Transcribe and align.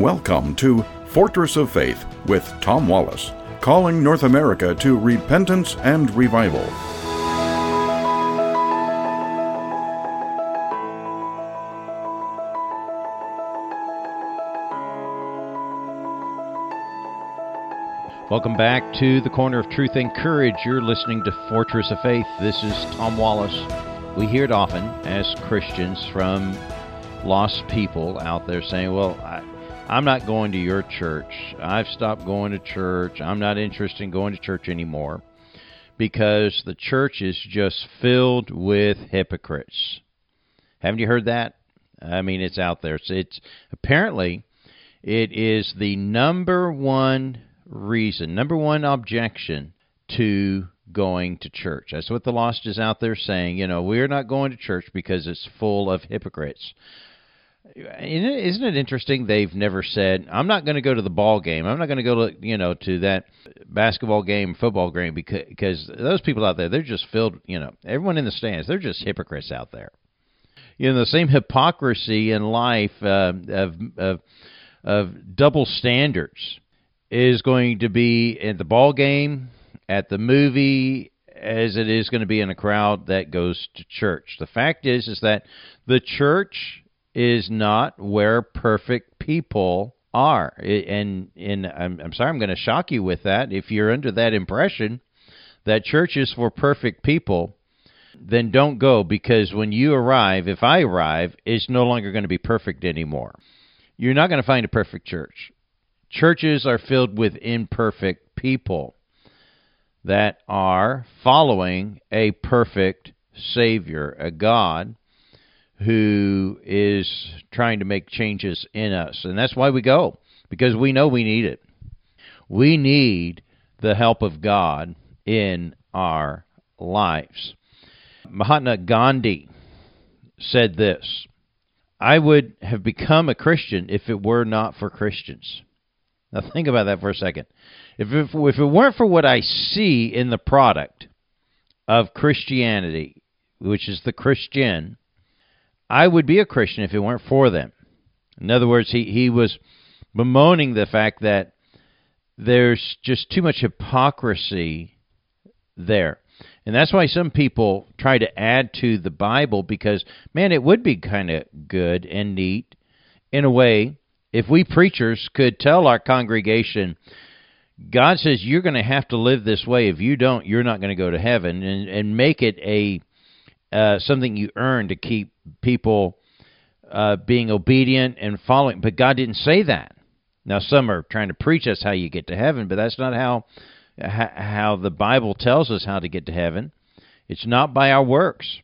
Welcome 0.00 0.54
to 0.54 0.82
Fortress 1.08 1.56
of 1.56 1.70
Faith 1.70 2.06
with 2.24 2.50
Tom 2.62 2.88
Wallace, 2.88 3.32
calling 3.60 4.02
North 4.02 4.22
America 4.22 4.74
to 4.76 4.98
repentance 4.98 5.76
and 5.82 6.10
revival. 6.14 6.64
Welcome 18.30 18.56
back 18.56 18.94
to 18.94 19.20
the 19.20 19.28
Corner 19.28 19.58
of 19.58 19.68
Truth 19.68 19.96
and 19.96 20.10
Courage. 20.14 20.54
You're 20.64 20.80
listening 20.80 21.22
to 21.24 21.32
Fortress 21.50 21.90
of 21.90 22.00
Faith. 22.00 22.24
This 22.40 22.56
is 22.64 22.72
Tom 22.96 23.18
Wallace. 23.18 23.66
We 24.16 24.26
hear 24.26 24.44
it 24.44 24.50
often 24.50 24.82
as 25.06 25.34
Christians 25.42 26.02
from 26.10 26.56
lost 27.22 27.64
people 27.68 28.18
out 28.20 28.46
there 28.46 28.62
saying, 28.62 28.92
Well, 28.94 29.18
I'm 29.90 30.04
not 30.04 30.24
going 30.24 30.52
to 30.52 30.58
your 30.58 30.84
church. 30.84 31.32
I've 31.60 31.88
stopped 31.88 32.24
going 32.24 32.52
to 32.52 32.60
church. 32.60 33.20
I'm 33.20 33.40
not 33.40 33.58
interested 33.58 34.04
in 34.04 34.12
going 34.12 34.36
to 34.36 34.40
church 34.40 34.68
anymore 34.68 35.20
because 35.98 36.62
the 36.64 36.76
church 36.76 37.20
is 37.20 37.36
just 37.50 37.88
filled 38.00 38.50
with 38.52 38.96
hypocrites. 39.10 39.98
Haven't 40.78 41.00
you 41.00 41.08
heard 41.08 41.24
that? 41.24 41.56
I 42.00 42.22
mean, 42.22 42.40
it's 42.40 42.56
out 42.56 42.82
there. 42.82 42.94
It's, 42.94 43.10
it's 43.10 43.40
apparently 43.72 44.44
it 45.02 45.32
is 45.32 45.74
the 45.76 45.96
number 45.96 46.70
one 46.70 47.42
reason, 47.66 48.32
number 48.32 48.56
one 48.56 48.84
objection 48.84 49.72
to 50.16 50.68
going 50.92 51.38
to 51.38 51.50
church. 51.50 51.88
That's 51.90 52.10
what 52.10 52.22
the 52.22 52.30
lost 52.30 52.64
is 52.64 52.78
out 52.78 53.00
there 53.00 53.16
saying. 53.16 53.58
You 53.58 53.66
know, 53.66 53.82
we're 53.82 54.06
not 54.06 54.28
going 54.28 54.52
to 54.52 54.56
church 54.56 54.84
because 54.94 55.26
it's 55.26 55.48
full 55.58 55.90
of 55.90 56.02
hypocrites. 56.02 56.74
Isn't 57.76 58.64
it 58.64 58.76
interesting? 58.76 59.26
They've 59.26 59.54
never 59.54 59.82
said, 59.82 60.26
"I'm 60.30 60.46
not 60.46 60.64
going 60.64 60.76
to 60.76 60.80
go 60.80 60.94
to 60.94 61.02
the 61.02 61.10
ball 61.10 61.40
game. 61.40 61.66
I'm 61.66 61.78
not 61.78 61.86
going 61.86 61.98
to 61.98 62.02
go 62.02 62.28
to 62.28 62.36
you 62.40 62.58
know 62.58 62.74
to 62.74 63.00
that 63.00 63.26
basketball 63.66 64.22
game, 64.22 64.54
football 64.54 64.90
game," 64.90 65.14
because 65.14 65.44
because 65.48 65.90
those 65.96 66.20
people 66.20 66.44
out 66.44 66.56
there, 66.56 66.68
they're 66.68 66.82
just 66.82 67.06
filled. 67.12 67.38
You 67.46 67.60
know, 67.60 67.72
everyone 67.84 68.18
in 68.18 68.24
the 68.24 68.30
stands, 68.30 68.66
they're 68.66 68.78
just 68.78 69.04
hypocrites 69.04 69.52
out 69.52 69.72
there. 69.72 69.90
You 70.78 70.92
know, 70.92 70.98
the 70.98 71.06
same 71.06 71.28
hypocrisy 71.28 72.32
in 72.32 72.42
life 72.44 72.90
uh, 73.02 73.32
of 73.48 73.74
of 73.96 74.20
of 74.82 75.36
double 75.36 75.66
standards 75.66 76.58
is 77.10 77.42
going 77.42 77.80
to 77.80 77.88
be 77.88 78.38
at 78.40 78.58
the 78.58 78.64
ball 78.64 78.92
game, 78.92 79.50
at 79.88 80.08
the 80.08 80.18
movie, 80.18 81.12
as 81.34 81.76
it 81.76 81.88
is 81.88 82.08
going 82.08 82.20
to 82.20 82.26
be 82.26 82.40
in 82.40 82.50
a 82.50 82.54
crowd 82.54 83.06
that 83.06 83.30
goes 83.30 83.68
to 83.74 83.84
church. 83.88 84.36
The 84.38 84.46
fact 84.46 84.86
is, 84.86 85.08
is 85.08 85.20
that 85.22 85.44
the 85.86 86.00
church 86.00 86.82
is 87.14 87.48
not 87.50 87.98
where 87.98 88.42
perfect 88.42 89.18
people 89.18 89.94
are. 90.12 90.52
And 90.58 91.30
and 91.36 91.66
I'm, 91.66 92.00
I'm 92.00 92.12
sorry, 92.12 92.30
I'm 92.30 92.38
going 92.38 92.50
to 92.50 92.56
shock 92.56 92.90
you 92.90 93.02
with 93.02 93.22
that. 93.24 93.52
If 93.52 93.70
you're 93.70 93.92
under 93.92 94.12
that 94.12 94.34
impression 94.34 95.00
that 95.66 95.84
church 95.84 96.16
is 96.16 96.32
for 96.34 96.50
perfect 96.50 97.02
people, 97.02 97.54
then 98.18 98.50
don't 98.50 98.78
go 98.78 99.04
because 99.04 99.52
when 99.52 99.72
you 99.72 99.92
arrive, 99.92 100.48
if 100.48 100.62
I 100.62 100.80
arrive, 100.80 101.34
it's 101.44 101.68
no 101.68 101.84
longer 101.84 102.12
going 102.12 102.24
to 102.24 102.28
be 102.28 102.38
perfect 102.38 102.84
anymore. 102.84 103.34
You're 103.96 104.14
not 104.14 104.28
going 104.28 104.40
to 104.40 104.46
find 104.46 104.64
a 104.64 104.68
perfect 104.68 105.06
church. 105.06 105.52
Churches 106.10 106.66
are 106.66 106.78
filled 106.78 107.18
with 107.18 107.36
imperfect 107.36 108.34
people 108.34 108.94
that 110.04 110.38
are 110.48 111.06
following 111.22 112.00
a 112.10 112.32
perfect 112.32 113.12
Savior, 113.36 114.16
a 114.18 114.30
God 114.30 114.96
who 115.84 116.58
is 116.64 117.10
trying 117.52 117.78
to 117.78 117.84
make 117.84 118.08
changes 118.08 118.66
in 118.74 118.92
us. 118.92 119.20
And 119.24 119.38
that's 119.38 119.56
why 119.56 119.70
we 119.70 119.82
go, 119.82 120.18
because 120.48 120.76
we 120.76 120.92
know 120.92 121.08
we 121.08 121.24
need 121.24 121.44
it. 121.44 121.62
We 122.48 122.76
need 122.76 123.42
the 123.80 123.94
help 123.94 124.22
of 124.22 124.42
God 124.42 124.94
in 125.24 125.74
our 125.94 126.44
lives. 126.78 127.54
Mahatma 128.28 128.76
Gandhi 128.78 129.48
said 130.38 130.76
this 130.76 131.26
I 131.98 132.18
would 132.18 132.54
have 132.62 132.82
become 132.82 133.28
a 133.28 133.34
Christian 133.34 133.86
if 133.88 134.08
it 134.08 134.22
were 134.22 134.44
not 134.44 134.74
for 134.76 134.90
Christians. 134.90 135.62
Now, 136.32 136.42
think 136.52 136.68
about 136.68 136.84
that 136.84 137.00
for 137.00 137.10
a 137.10 137.14
second. 137.14 137.46
If 137.98 138.08
it, 138.08 138.30
if 138.32 138.58
it 138.58 138.64
weren't 138.64 138.96
for 138.96 139.06
what 139.06 139.24
I 139.24 139.40
see 139.40 140.06
in 140.14 140.30
the 140.30 140.38
product 140.38 141.08
of 141.88 142.14
Christianity, 142.14 143.22
which 143.58 143.88
is 143.88 144.00
the 144.04 144.12
Christian, 144.12 144.96
I 145.90 146.06
would 146.06 146.26
be 146.26 146.38
a 146.38 146.46
Christian 146.46 146.84
if 146.84 146.94
it 146.94 147.00
weren't 147.00 147.22
for 147.28 147.50
them. 147.50 147.72
In 148.40 148.50
other 148.50 148.68
words, 148.68 148.90
he, 148.90 149.04
he 149.04 149.28
was 149.28 149.58
bemoaning 150.14 150.74
the 150.74 150.86
fact 150.86 151.22
that 151.22 151.52
there's 152.38 152.96
just 153.02 153.30
too 153.30 153.42
much 153.42 153.56
hypocrisy 153.60 154.94
there. 155.76 156.18
And 156.64 156.74
that's 156.74 156.92
why 156.92 157.06
some 157.06 157.30
people 157.30 157.88
try 157.98 158.16
to 158.18 158.38
add 158.38 158.70
to 158.80 158.98
the 158.98 159.10
Bible 159.10 159.62
because, 159.62 160.04
man, 160.32 160.52
it 160.52 160.62
would 160.62 160.82
be 160.82 160.96
kind 160.96 161.30
of 161.30 161.44
good 161.68 162.06
and 162.06 162.34
neat 162.34 162.74
in 163.32 163.44
a 163.44 163.50
way 163.50 163.96
if 164.32 164.48
we 164.48 164.64
preachers 164.64 165.28
could 165.34 165.58
tell 165.58 165.86
our 165.86 165.98
congregation, 165.98 166.96
God 167.90 168.18
says 168.18 168.42
you're 168.42 168.62
going 168.62 168.74
to 168.74 168.82
have 168.82 169.08
to 169.08 169.16
live 169.16 169.44
this 169.44 169.66
way. 169.66 169.88
If 169.88 170.00
you 170.00 170.16
don't, 170.16 170.46
you're 170.46 170.62
not 170.62 170.80
going 170.80 170.90
to 170.90 171.02
go 171.02 171.10
to 171.10 171.18
heaven, 171.18 171.62
and, 171.62 171.88
and 171.88 172.16
make 172.16 172.42
it 172.42 172.58
a 172.58 173.00
uh, 173.72 173.98
something 173.98 174.36
you 174.36 174.50
earn 174.56 174.88
to 174.88 174.96
keep 174.96 175.32
people 175.62 176.18
uh, 176.90 177.16
being 177.16 177.50
obedient 177.50 178.16
and 178.20 178.38
following. 178.46 178.80
But 178.80 178.96
God 178.96 179.16
didn't 179.16 179.36
say 179.36 179.62
that. 179.64 179.96
Now 180.44 180.58
some 180.58 180.90
are 180.90 181.02
trying 181.02 181.28
to 181.28 181.34
preach 181.34 181.66
us 181.66 181.82
how 181.82 181.92
you 181.92 182.08
get 182.08 182.26
to 182.28 182.36
heaven, 182.36 182.66
but 182.66 182.76
that's 182.76 182.98
not 182.98 183.14
how 183.14 183.44
how 183.98 184.76
the 184.76 184.90
Bible 184.90 185.34
tells 185.34 185.70
us 185.70 185.84
how 185.84 185.98
to 185.98 186.08
get 186.08 186.26
to 186.26 186.32
heaven. 186.32 186.72
It's 187.28 187.46
not 187.46 187.74
by 187.74 187.90
our 187.90 188.02
works. 188.02 188.60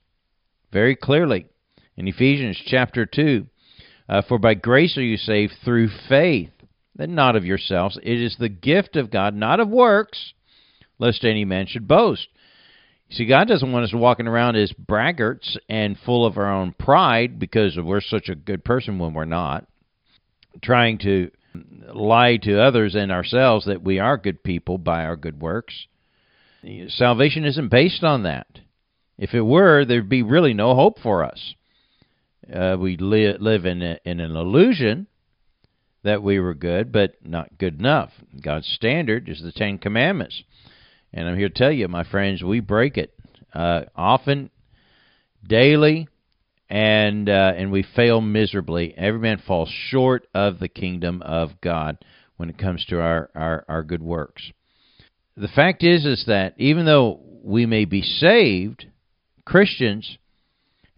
Very 0.72 0.96
clearly 0.96 1.46
in 1.96 2.08
Ephesians 2.08 2.60
chapter 2.66 3.06
two, 3.06 3.46
uh, 4.08 4.22
for 4.26 4.38
by 4.38 4.54
grace 4.54 4.96
are 4.96 5.02
you 5.02 5.16
saved 5.16 5.52
through 5.64 5.88
faith, 6.08 6.50
that 6.96 7.08
not 7.08 7.36
of 7.36 7.44
yourselves. 7.44 7.98
It 8.02 8.20
is 8.20 8.36
the 8.38 8.48
gift 8.48 8.96
of 8.96 9.10
God, 9.10 9.34
not 9.34 9.60
of 9.60 9.68
works, 9.68 10.32
lest 10.98 11.24
any 11.24 11.44
man 11.44 11.66
should 11.66 11.86
boast. 11.86 12.28
See, 13.10 13.26
God 13.26 13.46
doesn't 13.46 13.70
want 13.70 13.84
us 13.84 13.94
walking 13.94 14.26
around 14.26 14.56
as 14.56 14.72
braggarts 14.72 15.56
and 15.68 15.96
full 16.04 16.26
of 16.26 16.36
our 16.36 16.52
own 16.52 16.72
pride 16.72 17.38
because 17.38 17.78
we're 17.78 18.00
such 18.00 18.28
a 18.28 18.34
good 18.34 18.64
person 18.64 18.98
when 18.98 19.14
we're 19.14 19.24
not, 19.24 19.66
trying 20.60 20.98
to 20.98 21.30
lie 21.94 22.36
to 22.36 22.60
others 22.60 22.94
and 22.94 23.12
ourselves 23.12 23.66
that 23.66 23.82
we 23.82 23.98
are 23.98 24.16
good 24.16 24.42
people 24.42 24.76
by 24.76 25.04
our 25.04 25.16
good 25.16 25.40
works. 25.40 25.86
Salvation 26.88 27.44
isn't 27.44 27.70
based 27.70 28.02
on 28.02 28.24
that. 28.24 28.48
If 29.18 29.34
it 29.34 29.42
were, 29.42 29.84
there'd 29.84 30.08
be 30.08 30.22
really 30.22 30.52
no 30.52 30.74
hope 30.74 30.98
for 30.98 31.24
us. 31.24 31.54
Uh, 32.52 32.76
we 32.78 32.96
li- 32.96 33.36
live 33.38 33.64
in, 33.64 33.82
a, 33.82 33.98
in 34.04 34.20
an 34.20 34.34
illusion 34.36 35.06
that 36.02 36.22
we 36.22 36.38
were 36.38 36.54
good, 36.54 36.92
but 36.92 37.14
not 37.24 37.56
good 37.58 37.78
enough. 37.78 38.10
God's 38.40 38.66
standard 38.66 39.28
is 39.28 39.42
the 39.42 39.52
Ten 39.52 39.78
Commandments. 39.78 40.42
And 41.16 41.26
I'm 41.26 41.38
here 41.38 41.48
to 41.48 41.54
tell 41.54 41.72
you, 41.72 41.88
my 41.88 42.04
friends, 42.04 42.42
we 42.42 42.60
break 42.60 42.98
it 42.98 43.14
uh, 43.54 43.84
often, 43.96 44.50
daily, 45.42 46.08
and 46.68 47.26
uh, 47.26 47.52
and 47.56 47.72
we 47.72 47.86
fail 47.96 48.20
miserably. 48.20 48.92
Every 48.94 49.18
man 49.18 49.40
falls 49.46 49.70
short 49.70 50.26
of 50.34 50.58
the 50.58 50.68
kingdom 50.68 51.22
of 51.22 51.58
God 51.62 52.04
when 52.36 52.50
it 52.50 52.58
comes 52.58 52.84
to 52.90 53.00
our, 53.00 53.30
our, 53.34 53.64
our 53.66 53.82
good 53.82 54.02
works. 54.02 54.52
The 55.38 55.48
fact 55.48 55.82
is 55.82 56.04
is 56.04 56.24
that 56.26 56.52
even 56.58 56.84
though 56.84 57.18
we 57.42 57.64
may 57.64 57.86
be 57.86 58.02
saved, 58.02 58.84
Christians 59.46 60.18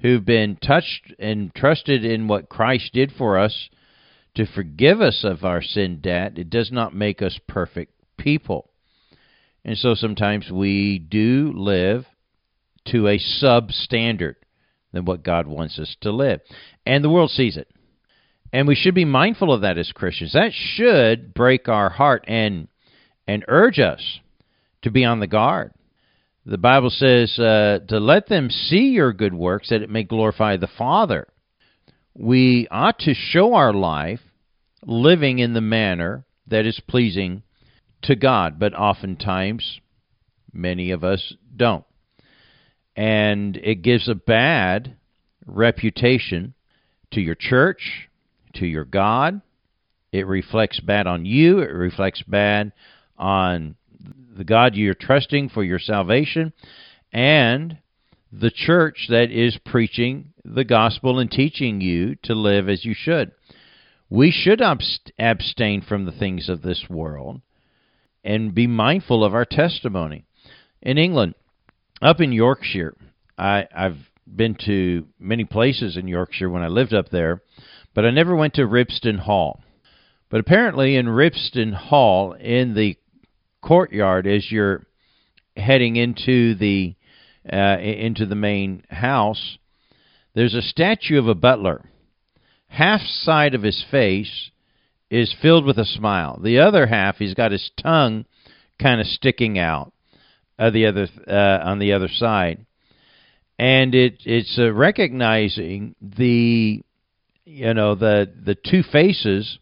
who've 0.01 0.25
been 0.25 0.57
touched 0.57 1.15
and 1.21 1.55
trusted 1.55 2.05
in 2.05 2.27
what 2.27 2.49
Christ 2.49 2.91
did 2.93 3.13
for 3.17 3.39
us 3.39 3.69
to 4.35 4.47
forgive 4.47 5.01
us 5.01 5.23
of 5.23 5.45
our 5.45 5.63
sin 5.63 6.01
debt, 6.01 6.39
it 6.39 6.51
does 6.51 6.73
not 6.73 6.93
make 6.93 7.23
us 7.23 7.39
perfect 7.47 7.93
people. 8.17 8.68
And 9.65 9.77
so 9.77 9.95
sometimes 9.95 10.51
we 10.51 10.99
do 10.99 11.53
live 11.55 12.07
to 12.87 13.07
a 13.09 13.19
substandard 13.19 14.37
than 14.93 15.05
what 15.05 15.23
God 15.23 15.47
wants 15.47 15.79
us 15.79 15.95
to 16.01 16.11
live. 16.11 16.41
And 16.87 17.05
the 17.05 17.11
world 17.11 17.31
sees 17.31 17.57
it. 17.57 17.69
And 18.53 18.67
we 18.67 18.75
should 18.75 18.95
be 18.95 19.05
mindful 19.05 19.53
of 19.53 19.61
that 19.61 19.77
as 19.77 19.93
Christians. 19.93 20.33
That 20.33 20.53
should 20.55 21.35
break 21.35 21.69
our 21.69 21.91
heart 21.91 22.25
and 22.27 22.69
and 23.27 23.45
urge 23.47 23.79
us 23.79 24.21
to 24.83 24.91
be 24.91 25.05
on 25.05 25.21
the 25.21 25.27
guard. 25.27 25.73
The 26.47 26.57
Bible 26.57 26.89
says 26.89 27.39
uh, 27.39 27.81
to 27.89 28.01
let 28.01 28.29
them 28.29 28.49
see 28.49 28.89
your 28.89 29.13
good 29.13 29.35
works 29.35 29.69
that 29.69 29.83
it 29.83 29.91
may 29.91 30.03
glorify 30.03 30.57
the 30.57 30.67
Father. 30.79 31.29
We 32.15 32.67
ought 32.71 33.01
to 33.01 33.13
show 33.13 33.53
our 33.53 33.75
life 33.75 34.21
living 34.87 35.41
in 35.41 35.53
the 35.53 35.61
manner 35.61 36.25
that 36.47 36.65
is 36.65 36.81
pleasing 36.89 37.43
to 38.03 38.17
God, 38.17 38.59
but 38.59 38.75
oftentimes 38.75 39.81
many 40.53 40.91
of 40.91 41.05
us 41.05 41.35
don't. 41.57 41.85
And 42.97 43.57
it 43.57 43.83
gives 43.83 44.09
a 44.09 44.15
bad 44.15 44.97
reputation 45.47 46.55
to 47.13 47.21
your 47.21 47.37
church, 47.37 48.09
to 48.55 48.67
your 48.67 48.85
God, 48.85 49.41
It 50.13 50.27
reflects 50.27 50.81
bad 50.81 51.07
on 51.07 51.25
you. 51.25 51.59
It 51.61 51.71
reflects 51.71 52.23
bad 52.23 52.73
on 53.19 53.77
the 54.37 54.45
God 54.45 54.75
you're 54.75 54.95
trusting 54.95 55.51
for 55.51 55.63
your 55.63 55.79
salvation 55.79 56.53
and 57.13 57.79
the 58.33 58.51
church 58.51 59.07
that 59.11 59.31
is 59.31 59.59
preaching 59.65 60.33
the 60.45 60.65
gospel 60.65 61.19
and 61.19 61.31
teaching 61.31 61.81
you 61.81 62.15
to 62.23 62.35
live 62.35 62.69
as 62.69 62.85
you 62.85 62.95
should. 62.95 63.33
We 64.11 64.31
should 64.31 64.63
abstain 65.19 65.83
from 65.83 66.05
the 66.05 66.13
things 66.13 66.49
of 66.49 66.63
this 66.63 66.87
world 66.89 67.43
and 68.25 68.55
be 68.55 68.67
mindful 68.67 69.25
of 69.25 69.35
our 69.35 69.45
testimony. 69.45 70.25
In 70.83 70.99
England, 70.99 71.35
up 72.01 72.21
in 72.21 72.33
Yorkshire, 72.33 72.97
I, 73.37 73.67
I've 73.75 73.99
been 74.27 74.57
to 74.67 75.07
many 75.19 75.45
places 75.45 75.97
in 75.97 76.09
Yorkshire 76.09 76.51
when 76.51 76.63
I 76.63 76.69
lived 76.69 76.95
up 76.95 77.11
there, 77.11 77.43
but 77.95 78.05
I 78.05 78.11
never 78.11 78.37
went 78.37 78.55
to 78.55 78.67
Ribston 78.67 79.19
Hall. 79.19 79.63
But 80.31 80.41
apparently, 80.41 80.97
in 80.97 81.09
Ribston 81.09 81.73
Hall, 81.73 82.35
in 82.35 82.75
the 82.75 82.97
courtyard, 83.63 84.27
as 84.27 84.51
you're 84.51 84.87
heading 85.57 85.97
into 85.97 86.55
the 86.55 86.95
uh, 87.51 87.79
into 87.79 88.27
the 88.27 88.35
main 88.35 88.83
house, 88.91 89.59
there's 90.35 90.55
a 90.55 90.63
statue 90.63 91.19
of 91.19 91.29
a 91.29 91.35
butler. 91.35 91.83
Half 92.69 93.01
side 93.01 93.55
of 93.55 93.63
his 93.63 93.83
face 93.91 94.51
is 95.11 95.35
filled 95.41 95.65
with 95.65 95.79
a 95.79 95.85
smile. 95.85 96.39
The 96.43 96.59
other 96.59 96.87
half, 96.87 97.17
he's 97.17 97.35
got 97.35 97.53
his 97.53 97.71
tongue 97.81 98.25
kind 98.81 99.01
of 99.01 99.07
sticking 99.07 99.59
out 99.59 99.93
uh, 100.59 100.71
the 100.71 100.87
other 100.87 101.09
uh, 101.27 101.65
on 101.65 101.79
the 101.79 101.93
other 101.93 102.09
side, 102.09 102.65
and 103.59 103.95
it 103.95 104.21
it's 104.25 104.59
uh, 104.59 104.73
recognizing 104.73 105.95
the 106.01 106.83
you 107.45 107.75
know 107.75 107.95
the 107.95 108.31
the 108.45 108.55
two 108.55 108.83
faces 108.83 109.59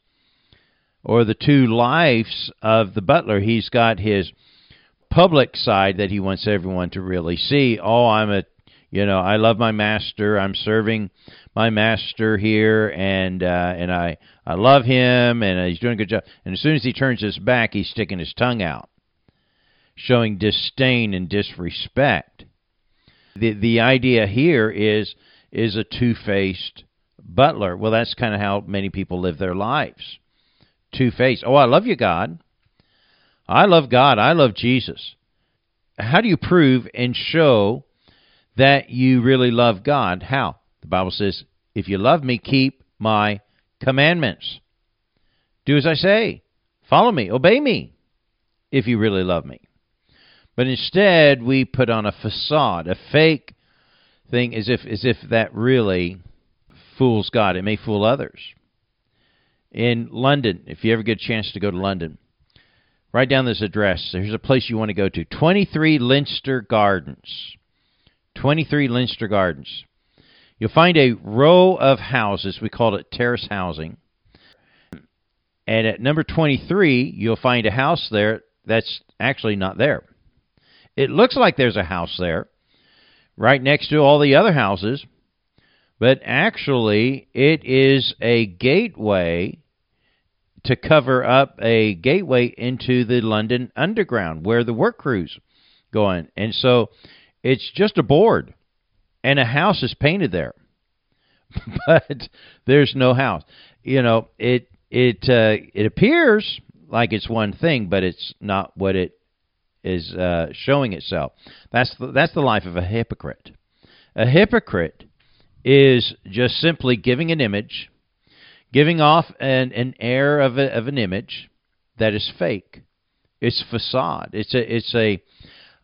or 1.04 1.24
the 1.24 1.34
two 1.34 1.66
lives 1.66 2.50
of 2.62 2.94
the 2.94 3.02
butler. 3.02 3.40
He's 3.40 3.68
got 3.68 4.00
his 4.00 4.32
public 5.10 5.56
side 5.56 5.98
that 5.98 6.10
he 6.10 6.18
wants 6.18 6.48
everyone 6.48 6.90
to 6.90 7.00
really 7.00 7.36
see. 7.36 7.78
Oh, 7.80 8.06
I'm 8.08 8.30
a 8.30 8.42
you 8.90 9.06
know 9.06 9.18
I 9.18 9.36
love 9.36 9.58
my 9.58 9.72
master. 9.72 10.38
I'm 10.38 10.54
serving 10.54 11.10
my 11.54 11.70
master 11.70 12.36
here, 12.36 12.88
and 12.88 13.42
uh, 13.42 13.74
and 13.76 13.92
I 13.92 14.18
I 14.46 14.54
love 14.54 14.84
him, 14.84 15.42
and 15.42 15.68
he's 15.68 15.80
doing 15.80 15.94
a 15.94 15.96
good 15.96 16.08
job. 16.08 16.24
And 16.44 16.54
as 16.54 16.60
soon 16.60 16.76
as 16.76 16.82
he 16.82 16.92
turns 16.92 17.22
his 17.22 17.38
back, 17.38 17.72
he's 17.72 17.90
sticking 17.90 18.18
his 18.18 18.34
tongue 18.34 18.62
out, 18.62 18.88
showing 19.94 20.38
disdain 20.38 21.14
and 21.14 21.28
disrespect. 21.28 22.44
The 23.34 23.52
the 23.54 23.80
idea 23.80 24.26
here 24.26 24.70
is 24.70 25.14
is 25.50 25.76
a 25.76 25.84
two 25.84 26.14
faced 26.14 26.84
butler. 27.18 27.76
Well, 27.76 27.92
that's 27.92 28.14
kind 28.14 28.34
of 28.34 28.40
how 28.40 28.62
many 28.66 28.90
people 28.90 29.20
live 29.20 29.38
their 29.38 29.54
lives. 29.54 30.18
Two 30.94 31.10
faced. 31.10 31.44
Oh, 31.46 31.54
I 31.54 31.64
love 31.64 31.86
you, 31.86 31.96
God. 31.96 32.38
I 33.48 33.66
love 33.66 33.90
God. 33.90 34.18
I 34.18 34.32
love 34.32 34.54
Jesus. 34.54 35.14
How 35.98 36.20
do 36.20 36.28
you 36.28 36.36
prove 36.36 36.86
and 36.94 37.16
show 37.16 37.85
that 38.56 38.90
you 38.90 39.22
really 39.22 39.50
love 39.50 39.84
God? 39.84 40.22
How? 40.22 40.56
The 40.80 40.88
Bible 40.88 41.10
says, 41.10 41.44
if 41.74 41.88
you 41.88 41.98
love 41.98 42.22
me, 42.22 42.38
keep 42.38 42.82
my 42.98 43.40
commandments. 43.80 44.60
Do 45.64 45.76
as 45.76 45.86
I 45.86 45.94
say. 45.94 46.42
Follow 46.88 47.12
me. 47.12 47.30
Obey 47.30 47.60
me 47.60 47.92
if 48.70 48.86
you 48.86 48.98
really 48.98 49.22
love 49.22 49.44
me. 49.44 49.60
But 50.56 50.68
instead, 50.68 51.42
we 51.42 51.64
put 51.64 51.90
on 51.90 52.06
a 52.06 52.12
facade, 52.12 52.88
a 52.88 52.96
fake 53.12 53.54
thing, 54.30 54.54
as 54.54 54.68
if 54.68 54.80
as 54.86 55.04
if 55.04 55.16
that 55.28 55.54
really 55.54 56.18
fools 56.96 57.28
God. 57.30 57.56
It 57.56 57.62
may 57.62 57.76
fool 57.76 58.04
others. 58.04 58.40
In 59.70 60.08
London, 60.10 60.62
if 60.66 60.82
you 60.82 60.92
ever 60.92 61.02
get 61.02 61.20
a 61.20 61.26
chance 61.26 61.52
to 61.52 61.60
go 61.60 61.70
to 61.70 61.76
London, 61.76 62.16
write 63.12 63.28
down 63.28 63.44
this 63.44 63.60
address. 63.60 64.10
There's 64.12 64.32
a 64.32 64.38
place 64.38 64.70
you 64.70 64.78
want 64.78 64.88
to 64.88 64.94
go 64.94 65.08
to 65.10 65.24
23 65.26 65.98
Leinster 65.98 66.62
Gardens. 66.62 67.56
23 68.36 68.88
Leinster 68.88 69.28
Gardens. 69.28 69.84
You'll 70.58 70.70
find 70.70 70.96
a 70.96 71.12
row 71.12 71.74
of 71.74 71.98
houses. 71.98 72.58
We 72.62 72.68
call 72.68 72.94
it 72.94 73.10
terrace 73.10 73.46
housing. 73.50 73.96
And 75.66 75.86
at 75.86 76.00
number 76.00 76.22
23, 76.22 77.14
you'll 77.16 77.36
find 77.36 77.66
a 77.66 77.70
house 77.70 78.08
there 78.10 78.42
that's 78.64 79.00
actually 79.18 79.56
not 79.56 79.78
there. 79.78 80.04
It 80.96 81.10
looks 81.10 81.36
like 81.36 81.56
there's 81.56 81.76
a 81.76 81.84
house 81.84 82.16
there 82.18 82.48
right 83.36 83.62
next 83.62 83.88
to 83.90 83.98
all 83.98 84.18
the 84.18 84.36
other 84.36 84.52
houses, 84.52 85.04
but 85.98 86.20
actually 86.24 87.28
it 87.34 87.64
is 87.64 88.14
a 88.20 88.46
gateway 88.46 89.58
to 90.64 90.76
cover 90.76 91.24
up 91.24 91.58
a 91.60 91.94
gateway 91.94 92.46
into 92.56 93.04
the 93.04 93.20
London 93.20 93.70
Underground 93.76 94.44
where 94.44 94.64
the 94.64 94.72
work 94.72 94.98
crews 94.98 95.38
go 95.92 96.10
in. 96.10 96.28
And 96.36 96.54
so 96.54 96.90
it's 97.42 97.70
just 97.74 97.98
a 97.98 98.02
board 98.02 98.54
and 99.22 99.38
a 99.38 99.44
house 99.44 99.82
is 99.82 99.94
painted 99.94 100.32
there. 100.32 100.54
but 101.86 102.28
there's 102.66 102.94
no 102.94 103.14
house. 103.14 103.42
You 103.82 104.02
know, 104.02 104.28
it 104.38 104.68
it 104.90 105.24
uh, 105.28 105.62
it 105.74 105.86
appears 105.86 106.60
like 106.88 107.12
it's 107.12 107.28
one 107.28 107.52
thing, 107.52 107.88
but 107.88 108.02
it's 108.02 108.34
not 108.40 108.76
what 108.76 108.96
it 108.96 109.18
is 109.82 110.12
uh, 110.14 110.48
showing 110.52 110.92
itself. 110.92 111.32
That's 111.72 111.94
the, 111.98 112.08
that's 112.08 112.34
the 112.34 112.40
life 112.40 112.64
of 112.64 112.76
a 112.76 112.82
hypocrite. 112.82 113.50
A 114.14 114.26
hypocrite 114.26 115.04
is 115.64 116.14
just 116.26 116.56
simply 116.56 116.96
giving 116.96 117.30
an 117.30 117.40
image, 117.40 117.90
giving 118.72 119.00
off 119.00 119.26
an, 119.38 119.72
an 119.72 119.94
air 120.00 120.40
of, 120.40 120.58
a, 120.58 120.72
of 120.72 120.88
an 120.88 120.98
image 120.98 121.50
that 121.98 122.14
is 122.14 122.32
fake. 122.38 122.82
It's 123.40 123.62
facade. 123.70 124.30
It's 124.32 124.54
a 124.54 124.76
it's 124.76 124.94
a 124.94 125.22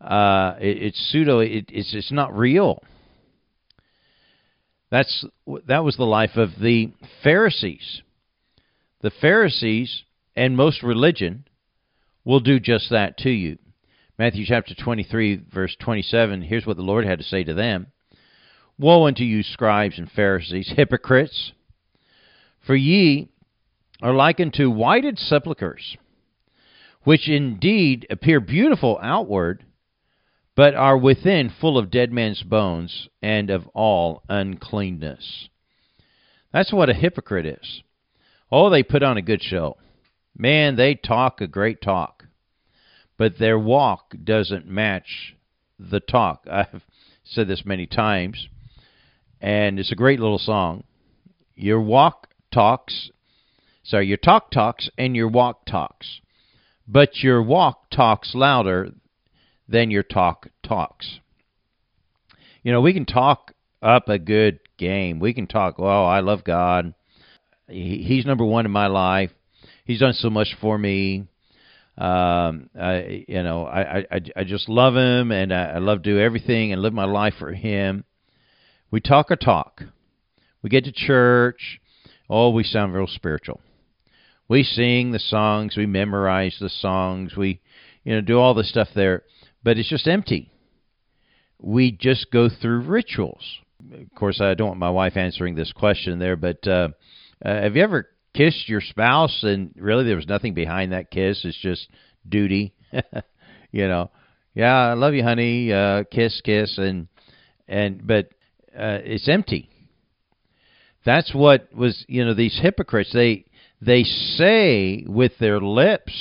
uh, 0.03 0.55
it, 0.59 0.83
it's 0.83 1.11
pseudo. 1.11 1.39
It, 1.39 1.65
it's 1.69 1.93
it's 1.93 2.11
not 2.11 2.37
real. 2.37 2.83
That's 4.91 5.25
that 5.67 5.83
was 5.83 5.97
the 5.97 6.05
life 6.05 6.35
of 6.35 6.49
the 6.59 6.91
Pharisees. 7.23 8.01
The 9.01 9.11
Pharisees 9.21 10.03
and 10.35 10.55
most 10.55 10.83
religion 10.83 11.45
will 12.23 12.39
do 12.39 12.59
just 12.59 12.89
that 12.89 13.17
to 13.19 13.29
you. 13.29 13.57
Matthew 14.17 14.45
chapter 14.45 14.75
23, 14.75 15.41
verse 15.51 15.75
27, 15.79 16.43
here's 16.43 16.65
what 16.65 16.77
the 16.77 16.83
Lord 16.83 17.05
had 17.05 17.17
to 17.17 17.25
say 17.25 17.43
to 17.43 17.53
them 17.53 17.87
Woe 18.77 19.07
unto 19.07 19.23
you, 19.23 19.43
scribes 19.43 19.97
and 19.97 20.09
Pharisees, 20.11 20.71
hypocrites! 20.75 21.51
For 22.65 22.75
ye 22.75 23.29
are 24.01 24.13
like 24.13 24.39
unto 24.39 24.69
whited 24.69 25.17
sepulchres, 25.17 25.97
which 27.03 27.27
indeed 27.27 28.07
appear 28.09 28.39
beautiful 28.39 28.99
outward, 29.01 29.65
but 30.55 30.75
are 30.75 30.97
within 30.97 31.49
full 31.49 31.77
of 31.77 31.91
dead 31.91 32.11
men's 32.11 32.43
bones 32.43 33.07
and 33.21 33.49
of 33.49 33.67
all 33.73 34.23
uncleanness. 34.29 35.49
That's 36.51 36.71
what 36.71 36.89
a 36.89 36.93
hypocrite 36.93 37.45
is. 37.45 37.81
Oh, 38.51 38.69
they 38.69 38.83
put 38.83 39.01
on 39.03 39.17
a 39.17 39.21
good 39.21 39.41
show. 39.41 39.77
Man, 40.37 40.75
they 40.75 40.95
talk 40.95 41.41
a 41.41 41.47
great 41.47 41.81
talk 41.81 42.23
but 43.17 43.37
their 43.39 43.59
walk 43.59 44.13
doesn't 44.23 44.67
match 44.67 45.35
the 45.79 45.99
talk. 45.99 46.45
I've 46.51 46.81
said 47.23 47.47
this 47.47 47.63
many 47.65 47.85
times, 47.85 48.47
and 49.41 49.79
it's 49.79 49.91
a 49.91 49.95
great 49.95 50.19
little 50.19 50.39
song. 50.39 50.83
Your 51.55 51.81
walk 51.81 52.27
talks, 52.51 53.11
sorry, 53.83 54.07
your 54.07 54.17
talk 54.17 54.51
talks 54.51 54.89
and 54.97 55.15
your 55.15 55.27
walk 55.27 55.65
talks, 55.65 56.19
but 56.87 57.23
your 57.23 57.41
walk 57.41 57.89
talks 57.91 58.33
louder 58.33 58.91
than 59.67 59.91
your 59.91 60.03
talk 60.03 60.47
talks. 60.63 61.19
You 62.63 62.71
know, 62.71 62.81
we 62.81 62.93
can 62.93 63.05
talk 63.05 63.53
up 63.81 64.09
a 64.09 64.17
good 64.17 64.59
game. 64.77 65.19
We 65.19 65.33
can 65.33 65.47
talk, 65.47 65.75
oh, 65.77 66.05
I 66.05 66.21
love 66.21 66.43
God. 66.43 66.93
He's 67.67 68.25
number 68.25 68.45
one 68.45 68.65
in 68.65 68.71
my 68.71 68.87
life. 68.87 69.31
He's 69.85 69.99
done 69.99 70.13
so 70.13 70.29
much 70.29 70.55
for 70.61 70.77
me. 70.77 71.27
Um, 71.97 72.69
I, 72.79 73.25
you 73.27 73.43
know, 73.43 73.65
I, 73.65 73.99
I, 73.99 74.21
I 74.37 74.43
just 74.43 74.67
love 74.67 74.95
him, 74.95 75.31
and 75.31 75.53
I, 75.53 75.73
I 75.73 75.77
love 75.77 76.01
to 76.03 76.11
do 76.11 76.19
everything 76.19 76.71
and 76.71 76.81
live 76.81 76.93
my 76.93 77.05
life 77.05 77.35
for 77.37 77.53
him. 77.53 78.03
We 78.89 78.99
talk 78.99 79.29
a 79.29 79.35
talk. 79.35 79.83
We 80.61 80.69
get 80.69 80.85
to 80.85 80.91
church. 80.91 81.79
Oh, 82.29 82.49
we 82.49 82.63
sound 82.63 82.93
real 82.93 83.07
spiritual. 83.07 83.59
We 84.47 84.63
sing 84.63 85.11
the 85.11 85.19
songs. 85.19 85.77
We 85.77 85.85
memorize 85.85 86.57
the 86.59 86.69
songs. 86.69 87.35
We, 87.35 87.61
you 88.03 88.15
know, 88.15 88.21
do 88.21 88.39
all 88.39 88.53
the 88.53 88.63
stuff 88.63 88.89
there, 88.95 89.23
but 89.63 89.77
it's 89.77 89.89
just 89.89 90.07
empty. 90.07 90.51
We 91.59 91.91
just 91.91 92.31
go 92.31 92.49
through 92.49 92.81
rituals. 92.81 93.43
Of 93.93 94.13
course, 94.15 94.41
I 94.41 94.53
don't 94.53 94.69
want 94.69 94.79
my 94.79 94.89
wife 94.89 95.17
answering 95.17 95.55
this 95.55 95.71
question 95.71 96.19
there, 96.19 96.35
but 96.35 96.65
uh, 96.67 96.89
uh, 97.43 97.61
have 97.61 97.75
you 97.75 97.83
ever 97.83 98.07
kissed 98.33 98.67
your 98.67 98.81
spouse 98.81 99.43
and 99.43 99.73
really 99.77 100.05
there 100.05 100.15
was 100.15 100.27
nothing 100.27 100.55
behind 100.55 100.91
that 100.91 101.11
kiss 101.11 101.45
it's 101.45 101.55
just 101.61 101.87
duty 102.27 102.73
you 103.71 103.87
know 103.87 104.09
yeah 104.55 104.87
i 104.87 104.93
love 104.93 105.13
you 105.13 105.21
honey 105.21 105.71
uh 105.71 106.03
kiss 106.09 106.41
kiss 106.43 106.79
and 106.79 107.07
and 107.67 108.07
but 108.07 108.29
uh 108.75 108.97
it's 109.03 109.29
empty 109.29 109.69
that's 111.05 111.31
what 111.31 111.71
was 111.75 112.03
you 112.07 112.25
know 112.25 112.33
these 112.33 112.57
hypocrites 112.59 113.13
they 113.13 113.45
They 113.85 114.03
say 114.03 115.03
with 115.05 115.37
their 115.39 115.59
lips 115.59 116.13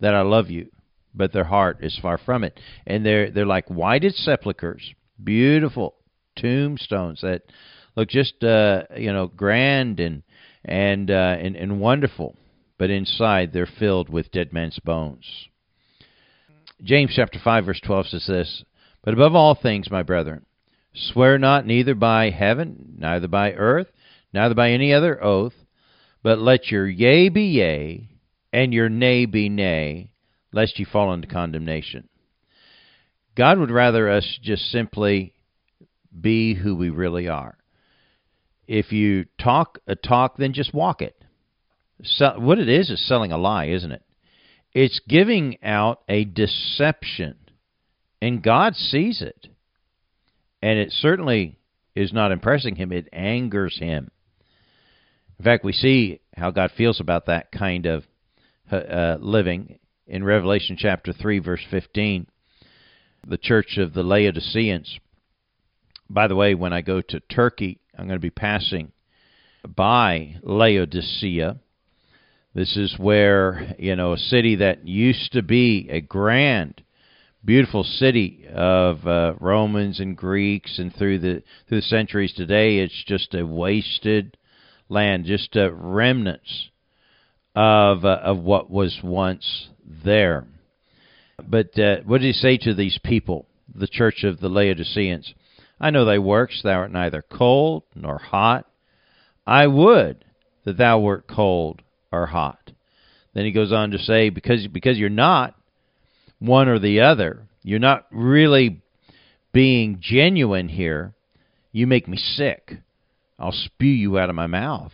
that 0.00 0.14
I 0.14 0.22
love 0.22 0.48
you, 0.48 0.70
but 1.14 1.32
their 1.32 1.44
heart 1.44 1.78
is 1.80 1.98
far 2.00 2.18
from 2.18 2.44
it. 2.44 2.58
And 2.86 3.04
they're 3.04 3.30
they're 3.30 3.46
like 3.46 3.68
whited 3.68 4.14
sepulchres, 4.14 4.94
beautiful 5.22 5.94
tombstones 6.36 7.20
that 7.22 7.42
look 7.96 8.08
just 8.08 8.42
uh, 8.42 8.82
you 8.96 9.12
know 9.12 9.28
grand 9.28 10.00
and 10.00 10.22
and 10.64 11.10
uh, 11.10 11.36
and, 11.38 11.56
and 11.56 11.80
wonderful, 11.80 12.36
but 12.78 12.90
inside 12.90 13.52
they're 13.52 13.68
filled 13.78 14.08
with 14.08 14.32
dead 14.32 14.52
men's 14.52 14.78
bones. 14.80 15.24
James 16.82 17.12
chapter 17.14 17.38
five 17.42 17.64
verse 17.64 17.80
twelve 17.80 18.06
says 18.06 18.26
this: 18.26 18.64
But 19.02 19.14
above 19.14 19.34
all 19.34 19.54
things, 19.54 19.90
my 19.90 20.02
brethren, 20.02 20.44
swear 20.94 21.38
not 21.38 21.66
neither 21.66 21.94
by 21.94 22.30
heaven, 22.30 22.96
neither 22.98 23.28
by 23.28 23.52
earth, 23.52 23.88
neither 24.32 24.54
by 24.54 24.70
any 24.70 24.92
other 24.92 25.22
oath, 25.22 25.54
but 26.22 26.38
let 26.38 26.70
your 26.70 26.88
yea 26.88 27.28
be 27.28 27.44
yea, 27.44 28.08
and 28.52 28.74
your 28.74 28.88
nay 28.88 29.26
be 29.26 29.48
nay, 29.48 30.10
lest 30.54 30.78
you 30.78 30.86
fall 30.86 31.12
into 31.12 31.26
condemnation. 31.26 32.08
God 33.36 33.58
would 33.58 33.70
rather 33.70 34.08
us 34.08 34.38
just 34.40 34.70
simply 34.70 35.34
be 36.18 36.54
who 36.54 36.76
we 36.76 36.90
really 36.90 37.28
are. 37.28 37.58
If 38.68 38.92
you 38.92 39.26
talk 39.38 39.80
a 39.88 39.96
talk, 39.96 40.36
then 40.36 40.52
just 40.52 40.72
walk 40.72 41.02
it. 41.02 41.16
So, 42.02 42.38
what 42.38 42.58
it 42.58 42.68
is 42.68 42.88
is 42.88 43.06
selling 43.06 43.32
a 43.32 43.36
lie, 43.36 43.66
isn't 43.66 43.90
it? 43.90 44.02
It's 44.72 45.00
giving 45.08 45.58
out 45.62 46.02
a 46.08 46.24
deception, 46.24 47.36
and 48.22 48.42
God 48.42 48.74
sees 48.76 49.20
it. 49.20 49.48
And 50.62 50.78
it 50.78 50.92
certainly 50.92 51.58
is 51.94 52.12
not 52.12 52.32
impressing 52.32 52.76
him, 52.76 52.92
it 52.92 53.08
angers 53.12 53.78
him. 53.78 54.10
In 55.38 55.44
fact, 55.44 55.64
we 55.64 55.72
see 55.72 56.20
how 56.36 56.50
God 56.52 56.70
feels 56.76 57.00
about 57.00 57.26
that 57.26 57.52
kind 57.52 57.86
of 57.86 58.04
uh, 58.70 59.16
living 59.20 59.78
in 60.06 60.24
Revelation 60.24 60.76
chapter 60.78 61.12
3, 61.12 61.38
verse 61.38 61.64
15. 61.70 62.26
The 63.26 63.38
church 63.38 63.78
of 63.78 63.94
the 63.94 64.02
Laodiceans. 64.02 64.98
By 66.10 66.28
the 66.28 66.36
way, 66.36 66.54
when 66.54 66.72
I 66.72 66.82
go 66.82 67.00
to 67.00 67.20
Turkey, 67.20 67.80
I'm 67.96 68.06
going 68.06 68.18
to 68.18 68.22
be 68.22 68.30
passing 68.30 68.92
by 69.66 70.36
Laodicea. 70.42 71.56
This 72.54 72.76
is 72.76 72.98
where, 72.98 73.74
you 73.78 73.96
know, 73.96 74.12
a 74.12 74.18
city 74.18 74.56
that 74.56 74.86
used 74.86 75.32
to 75.32 75.42
be 75.42 75.88
a 75.90 76.00
grand, 76.00 76.82
beautiful 77.44 77.82
city 77.82 78.46
of 78.52 79.06
uh, 79.06 79.34
Romans 79.40 80.00
and 80.00 80.16
Greeks, 80.16 80.78
and 80.78 80.94
through 80.94 81.18
the 81.18 81.42
through 81.68 81.78
the 81.78 81.82
centuries 81.82 82.32
today, 82.34 82.78
it's 82.78 83.04
just 83.06 83.34
a 83.34 83.44
wasted 83.44 84.36
land, 84.88 85.24
just 85.24 85.56
uh, 85.56 85.72
remnants 85.72 86.68
of 87.54 88.04
uh, 88.04 88.20
of 88.22 88.38
what 88.38 88.70
was 88.70 88.98
once 89.02 89.68
there. 90.04 90.46
But 91.46 91.78
uh, 91.78 91.96
what 92.04 92.20
did 92.20 92.26
he 92.28 92.32
say 92.32 92.56
to 92.58 92.74
these 92.74 92.98
people, 93.02 93.46
the 93.74 93.88
church 93.88 94.24
of 94.24 94.40
the 94.40 94.48
Laodiceans? 94.48 95.34
I 95.80 95.90
know 95.90 96.04
thy 96.04 96.18
works, 96.18 96.60
thou 96.62 96.78
art 96.78 96.92
neither 96.92 97.22
cold 97.22 97.82
nor 97.94 98.18
hot. 98.18 98.66
I 99.46 99.66
would 99.66 100.24
that 100.64 100.78
thou 100.78 101.00
wert 101.00 101.26
cold 101.28 101.82
or 102.10 102.26
hot. 102.26 102.70
Then 103.34 103.44
he 103.44 103.52
goes 103.52 103.72
on 103.72 103.90
to 103.90 103.98
say, 103.98 104.30
because 104.30 104.66
because 104.68 104.96
you're 104.96 105.10
not 105.10 105.54
one 106.38 106.68
or 106.68 106.78
the 106.78 107.00
other, 107.00 107.48
you're 107.62 107.78
not 107.78 108.06
really 108.10 108.80
being 109.52 109.98
genuine 110.00 110.68
here. 110.68 111.14
You 111.72 111.86
make 111.86 112.06
me 112.06 112.16
sick. 112.16 112.78
I'll 113.38 113.52
spew 113.52 113.90
you 113.90 114.18
out 114.18 114.30
of 114.30 114.36
my 114.36 114.46
mouth. 114.46 114.92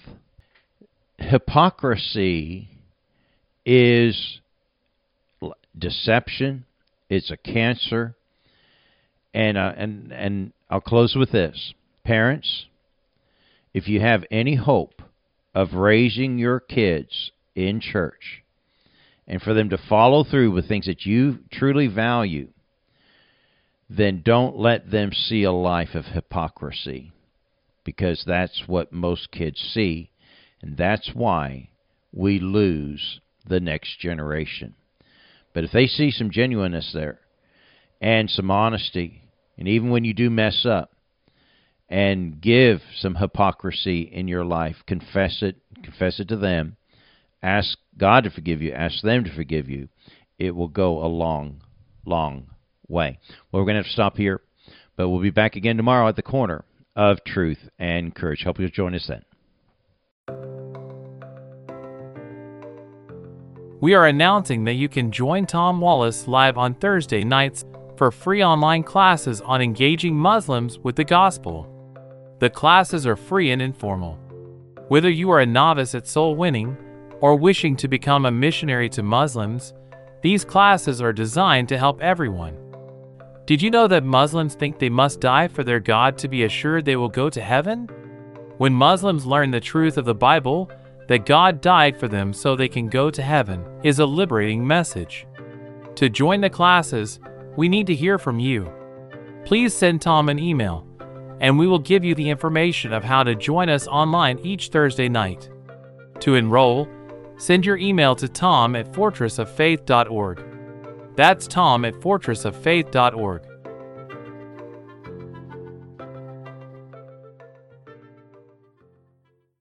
Hypocrisy 1.21 2.69
is 3.65 4.41
deception. 5.79 6.65
It's 7.09 7.31
a 7.31 7.37
cancer. 7.37 8.17
And 9.33 9.57
uh, 9.57 9.73
and 9.77 10.13
and 10.13 10.53
I'll 10.69 10.81
close 10.81 11.15
with 11.15 11.31
this. 11.31 11.75
Parents, 12.05 12.67
if 13.73 13.87
you 13.87 14.01
have 14.01 14.25
any 14.31 14.57
hope 14.57 15.03
of 15.55 15.75
raising 15.75 16.39
your 16.39 16.59
kids 16.59 17.31
in 17.55 17.81
church 17.81 18.43
and 19.27 19.41
for 19.41 19.55
them 19.55 19.69
to 19.71 19.79
follow 19.89 20.25
through 20.25 20.51
with 20.51 20.67
things 20.67 20.87
that 20.87 21.05
you 21.05 21.39
truly 21.53 21.87
value, 21.87 22.49
then 23.89 24.23
don't 24.25 24.57
let 24.57 24.91
them 24.91 25.13
see 25.13 25.43
a 25.43 25.53
life 25.53 25.95
of 25.95 26.07
hypocrisy 26.07 27.13
because 27.85 28.23
that's 28.27 28.65
what 28.67 28.93
most 28.93 29.31
kids 29.31 29.59
see, 29.75 30.10
and 30.63 30.77
that's 30.77 31.11
why 31.15 31.71
we 32.13 32.39
lose 32.39 33.21
the 33.47 33.61
next 33.61 33.99
generation. 33.99 34.75
But 35.53 35.65
if 35.65 35.73
they 35.73 35.87
see 35.87 36.11
some 36.11 36.31
genuineness 36.31 36.91
there 36.93 37.21
and 38.01 38.31
some 38.31 38.51
honesty 38.51 39.23
and 39.59 39.69
even 39.69 39.91
when 39.91 40.05
you 40.05 40.15
do 40.15 40.31
mess 40.31 40.65
up, 40.65 40.93
and 41.91 42.41
give 42.41 42.81
some 42.97 43.17
hypocrisy 43.17 44.03
in 44.03 44.29
your 44.29 44.45
life, 44.45 44.77
confess 44.87 45.43
it, 45.43 45.57
confess 45.83 46.21
it 46.21 46.29
to 46.29 46.37
them, 46.37 46.77
ask 47.43 47.77
God 47.99 48.25
to 48.25 48.31
forgive 48.31 48.63
you, 48.63 48.73
ask 48.73 49.03
them 49.03 49.25
to 49.25 49.35
forgive 49.35 49.69
you. 49.69 49.89
It 50.39 50.55
will 50.55 50.69
go 50.69 51.05
a 51.05 51.09
long, 51.09 51.61
long 52.07 52.47
way. 52.89 53.19
Well, 53.51 53.61
we're 53.61 53.67
going 53.67 53.75
to 53.75 53.81
have 53.81 53.87
to 53.87 53.93
stop 53.93 54.17
here, 54.17 54.41
but 54.97 55.09
we'll 55.09 55.21
be 55.21 55.31
back 55.31 55.57
again 55.57 55.77
tomorrow 55.77 56.09
at 56.09 56.17
the 56.17 56.23
corner 56.23 56.65
of 56.95 57.25
truth 57.25 57.69
and 57.79 58.15
courage. 58.15 58.45
Hope 58.45 58.61
you'll 58.61 58.71
join 58.71 58.95
us 58.95 59.07
then. 59.09 59.25
We 63.81 63.95
are 63.95 64.09
announcing 64.09 64.65
that 64.65 64.75
you 64.75 64.91
can 64.91 65.11
join 65.11 65.47
Tom 65.47 65.81
Wallace 65.81 66.29
live 66.29 66.59
on 66.59 66.75
Thursday 66.75 67.25
nights 67.25 67.65
for 67.97 68.11
free 68.11 68.45
online 68.45 68.83
classes 68.83 69.41
on 69.41 69.63
engaging 69.63 70.15
Muslims 70.15 70.79
with 70.79 70.97
the 70.97 71.05
gospel. 71.05 71.67
The 72.41 72.51
classes 72.51 73.07
are 73.07 73.17
free 73.17 73.53
and 73.53 73.63
informal. 73.63 74.19
Whether 74.89 75.09
you 75.09 75.31
are 75.31 75.41
a 75.41 75.47
novice 75.47 75.95
at 75.95 76.07
soul 76.07 76.37
winning 76.37 76.77
or 77.23 77.37
wishing 77.37 77.75
to 77.77 77.89
become 77.89 78.27
a 78.27 78.31
missionary 78.31 78.91
to 78.91 79.03
Muslims, 79.03 79.73
these 80.21 80.45
classes 80.45 81.01
are 81.01 81.15
designed 81.15 81.71
to 81.71 81.79
help 81.79 82.03
everyone. 82.03 82.59
Did 83.47 83.63
you 83.63 83.71
know 83.71 83.89
that 83.89 84.05
Muslims 84.05 84.55
think 84.55 84.79
they 84.79 84.91
must 84.91 85.21
die 85.21 85.49
for 85.49 85.65
their 85.65 85.81
God 85.81 86.19
to 86.19 86.29
be 86.29 86.45
assured 86.45 86.85
they 86.85 86.97
will 86.97 87.09
go 87.09 87.31
to 87.31 87.41
heaven? 87.41 87.89
When 88.59 88.75
Muslims 88.75 89.25
learn 89.25 89.53
the 89.53 89.59
truth 89.59 89.97
of 89.97 90.05
the 90.05 90.15
Bible, 90.15 90.71
that 91.11 91.27
God 91.27 91.61
died 91.61 91.99
for 91.99 92.07
them 92.07 92.33
so 92.33 92.55
they 92.55 92.69
can 92.69 92.87
go 92.87 93.11
to 93.11 93.21
heaven, 93.21 93.67
is 93.83 93.99
a 93.99 94.07
liberating 94.07 94.65
message. 94.65 95.27
To 95.97 96.09
join 96.09 96.41
the 96.41 96.49
classes, 96.49 97.19
we 97.57 97.69
need 97.69 97.89
to 97.89 97.97
hear 97.97 98.17
from 98.17 98.39
you. 98.39 98.73
Please 99.45 99.75
send 99.75 100.01
Tom 100.01 100.29
an 100.29 100.39
email, 100.39 100.87
and 101.41 101.59
we 101.59 101.67
will 101.67 101.81
give 101.81 102.05
you 102.05 102.15
the 102.15 102.31
information 102.31 102.93
of 102.93 103.03
how 103.03 103.25
to 103.25 103.35
join 103.35 103.69
us 103.69 103.89
online 103.89 104.39
each 104.45 104.69
Thursday 104.69 105.09
night. 105.09 105.51
To 106.21 106.37
enroll, 106.37 106.87
send 107.39 107.67
your 107.67 107.79
email 107.79 108.15
to 108.15 108.29
tom 108.29 108.77
at 108.77 108.93
fortressoffaith.org. 108.93 110.45
That's 111.17 111.49
tom 111.49 111.85
at 111.87 111.95
fortressoffaith.org. 111.95 113.43